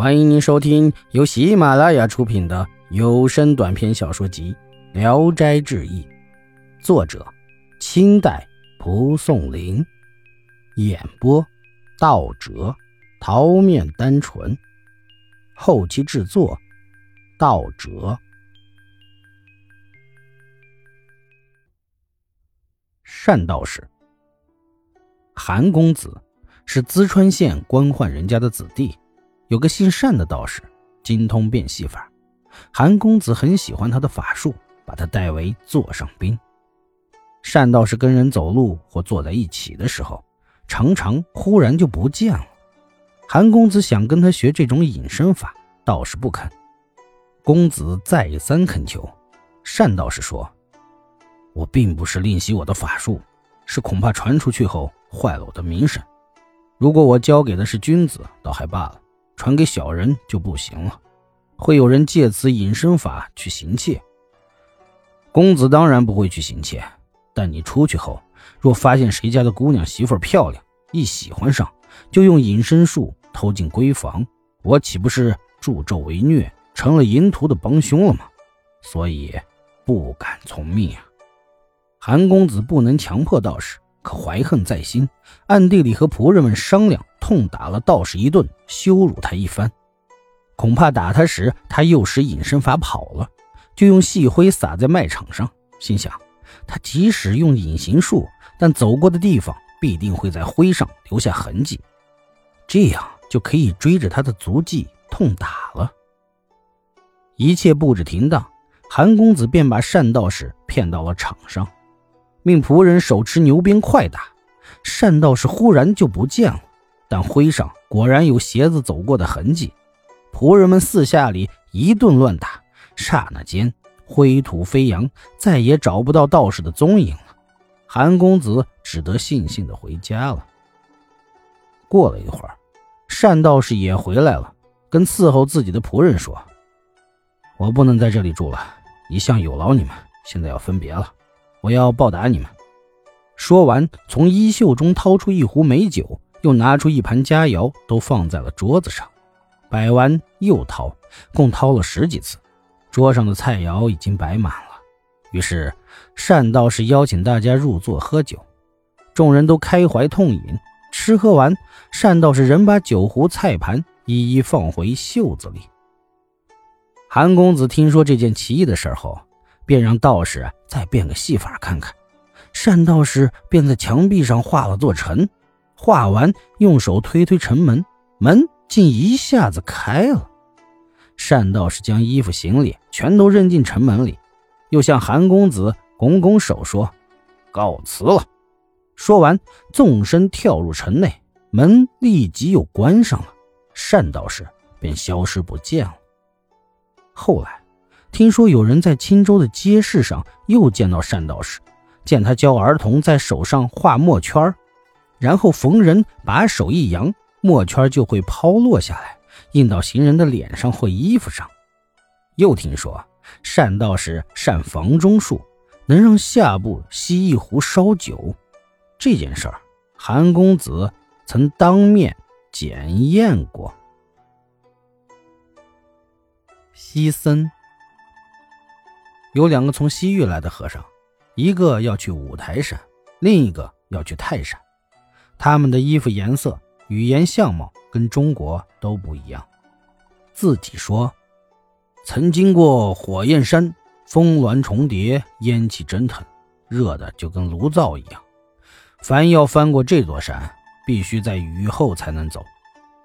[0.00, 4.56] 欢迎您收听由喜马拉雅出品的有声短篇小说集
[4.98, 6.02] 《聊斋志异》，
[6.82, 7.22] 作者：
[7.80, 8.48] 清代
[8.78, 9.84] 蒲松龄，
[10.76, 11.46] 演播：
[11.98, 12.74] 道哲、
[13.20, 14.56] 桃面单纯，
[15.54, 16.58] 后期制作：
[17.38, 18.18] 道哲。
[23.26, 23.86] 单道士，
[25.34, 26.18] 韩公子
[26.64, 28.96] 是淄川县官宦人家的子弟。
[29.50, 30.62] 有个姓单的道士，
[31.02, 32.08] 精通变戏法。
[32.72, 36.38] 韩公子很喜欢他的法术，把他带为座上宾。
[37.52, 40.24] 单道士跟人走路或坐在一起的时候，
[40.68, 42.46] 常常忽然就不见了。
[43.28, 45.52] 韩公子想跟他学这种隐身法，
[45.84, 46.48] 道士不肯。
[47.42, 49.02] 公子再三恳求，
[49.76, 50.48] 单道士说
[51.54, 53.20] ：“我并不是吝惜我的法术，
[53.66, 56.00] 是恐怕传出去后坏了我的名声。
[56.78, 58.99] 如果我交给的是君子，倒还罢了。”
[59.40, 61.00] 传给小人就不行了，
[61.56, 63.98] 会有人借此隐身法去行窃。
[65.32, 66.84] 公子当然不会去行窃，
[67.32, 68.20] 但你出去后，
[68.58, 71.66] 若发现谁家的姑娘媳妇漂亮，一喜欢上，
[72.10, 74.26] 就用隐身术偷进闺房，
[74.62, 78.28] 我岂不是助纣为虐，成了淫徒的帮凶了吗？
[78.82, 79.34] 所以
[79.86, 81.06] 不敢从命啊。
[81.98, 85.08] 韩公子不能强迫道士，可怀恨在心，
[85.46, 87.02] 暗地里和仆人们商量。
[87.20, 89.70] 痛打了道士一顿，羞辱他一番，
[90.56, 93.28] 恐怕打他时他又使隐身法跑了，
[93.76, 95.48] 就用细灰撒在麦场上，
[95.78, 96.12] 心想
[96.66, 98.26] 他即使用隐形术，
[98.58, 101.80] 但走过的地方必定会在灰上留下痕迹，
[102.66, 105.90] 这样就可以追着他的足迹痛打了。
[107.36, 108.44] 一切布置停当，
[108.90, 111.66] 韩公子便把单道士骗到了场上，
[112.42, 114.24] 命仆人手持牛鞭快打，
[115.00, 116.60] 单道士忽然就不见了。
[117.10, 119.74] 但灰上果然有鞋子走过的痕迹，
[120.32, 122.62] 仆人们四下里一顿乱打，
[122.94, 123.74] 刹那间
[124.06, 127.36] 灰土飞扬，再也找不到道士的踪影了。
[127.84, 130.46] 韩公子只得悻悻地回家了。
[131.88, 132.54] 过了一会儿，
[133.20, 134.54] 单道士也回来了，
[134.88, 136.40] 跟伺候自己的仆人说
[137.58, 138.60] ：“我不能在这里住了，
[139.08, 139.90] 一向有劳你们，
[140.24, 141.12] 现在要分别了，
[141.60, 142.48] 我要报答你们。”
[143.34, 146.20] 说完，从衣袖中掏出一壶美酒。
[146.42, 149.06] 又拿出一盘佳肴，都放在了桌子上，
[149.68, 150.94] 摆完又掏，
[151.34, 152.36] 共掏了十几次，
[152.90, 154.80] 桌上的菜肴已经摆满了。
[155.32, 155.72] 于是
[156.28, 158.44] 单道士邀请大家入座喝酒，
[159.14, 160.42] 众人都开怀痛饮。
[160.92, 161.56] 吃喝完，
[162.02, 165.60] 单道士仍把酒壶、菜盘一一放回袖子里。
[167.08, 169.20] 韩公子听说这件奇异的事后，
[169.64, 171.94] 便让道士再变个戏法看看。
[172.64, 175.28] 单道士便在墙壁上画了座城。
[175.82, 177.82] 画完，用手推推城门，
[178.18, 180.28] 门竟一下子开了。
[181.16, 184.18] 单道士将衣服行李全都扔进城门里，
[184.68, 186.92] 又向韩公子拱拱手说
[187.50, 188.22] ：“告辞了。”
[188.94, 189.40] 说完，
[189.72, 193.28] 纵身跳入城内，门立即又关上了。
[193.90, 194.46] 单道士
[194.80, 195.94] 便消失不见了。
[197.14, 197.62] 后来，
[198.12, 201.58] 听说有人在青州的街市上又见到单道士，
[202.04, 204.54] 见他教儿童在手上画墨圈。
[205.20, 209.16] 然后逢人把手一扬，墨圈就会抛落下来，
[209.52, 211.48] 印到行人的脸上或衣服上。
[212.36, 213.04] 又听说
[213.42, 215.40] 善道士善房中术，
[215.84, 218.34] 能让下部吸一壶烧酒。
[218.98, 219.60] 这件事儿，
[219.94, 220.90] 韩公子
[221.26, 222.16] 曾当面
[222.50, 223.72] 检验过。
[226.72, 227.50] 西僧
[229.34, 230.82] 有两个从西域来的和尚，
[231.34, 232.80] 一个要去五台山，
[233.18, 234.58] 另一个要去泰山。
[235.42, 239.42] 他们的衣服颜色、语言、相貌跟中国都不一样。
[240.34, 241.10] 自己说，
[242.04, 243.74] 曾经过火焰山，
[244.06, 246.22] 峰峦重叠，烟气蒸腾，
[246.68, 248.22] 热的就跟炉灶一样。
[249.00, 250.54] 凡要翻过这座山，
[250.86, 252.44] 必须在雨后才能走。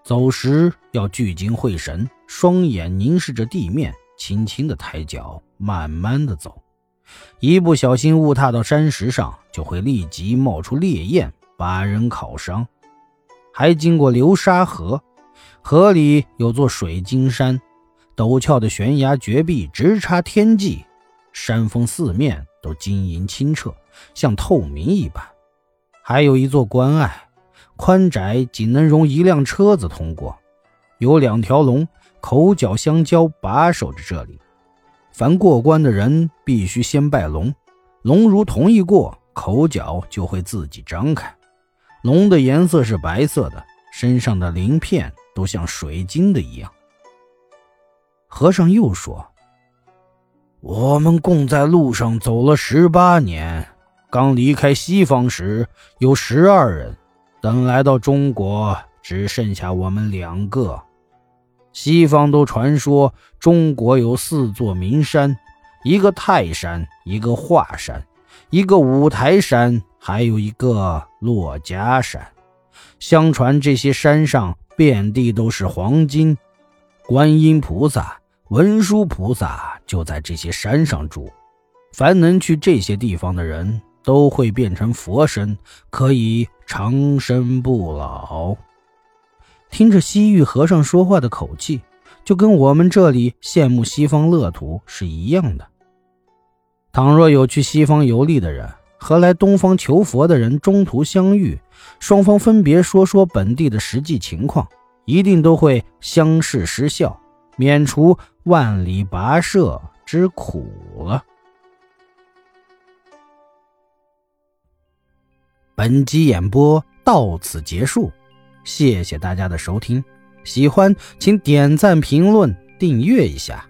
[0.04, 6.62] 走时要聚精会神，双眼凝视着地面，轻轻的抬脚，慢慢的走。
[7.40, 11.32] 一不小心误踏到山石上，就会立即冒出烈焰。
[11.58, 12.68] 把人烤伤，
[13.54, 15.02] 还经过流沙河，
[15.62, 17.62] 河里有座水晶山，
[18.16, 20.86] 陡峭的悬崖绝壁直插天际，
[21.32, 23.74] 山峰四面都晶莹清澈，
[24.14, 25.24] 像透明一般。
[26.04, 27.30] 还有一座关隘，
[27.76, 30.38] 宽窄仅能容一辆车子通过，
[31.00, 31.88] 有两条龙
[32.22, 34.40] 口角相交，把守着这里。
[35.12, 37.54] 凡过关的人必须先拜龙，
[38.02, 41.34] 龙如同意过，口角就会自己张开。
[42.06, 46.72] 龙的颜色是白色的，身上的鳞片都像水晶的一样，
[48.28, 49.26] 和尚又说
[50.62, 53.68] ：“我们共在路上走了十八年，
[54.12, 55.68] 刚离开西方时
[55.98, 56.96] 有十二人，
[57.42, 60.80] 等来到中国，只剩下我们两个。
[61.74, 65.36] 西方都传说中国有四座名山，
[65.84, 68.06] 一个泰山，一个华山，
[68.52, 72.24] 一个五台山，还有一个珞珈山。
[73.00, 76.38] 相传这些山上遍地都是黄金，
[77.08, 78.16] 观音菩萨。”
[78.50, 81.34] 文殊菩萨就在这些山上住，
[81.94, 85.58] 凡能去这些地方的人都会变成佛身，
[85.90, 88.56] 可以长生不老。
[89.72, 91.82] 听着西域和尚说话的口气，
[92.24, 95.68] 就跟我们这里羡慕西方乐土是一样的。
[96.92, 101.60] 倘若有去西方游历的人和来东方求佛的人中途相遇，
[102.00, 104.68] 双方分别说说本地的实际情况，
[105.06, 107.20] 一定都会相视失笑。
[107.58, 110.70] 免除万里跋涉之苦
[111.06, 111.24] 了。
[115.74, 118.12] 本集演播到此结束，
[118.66, 120.04] 谢谢大家的收听。
[120.44, 123.66] 喜欢请点赞、评论、订阅一下。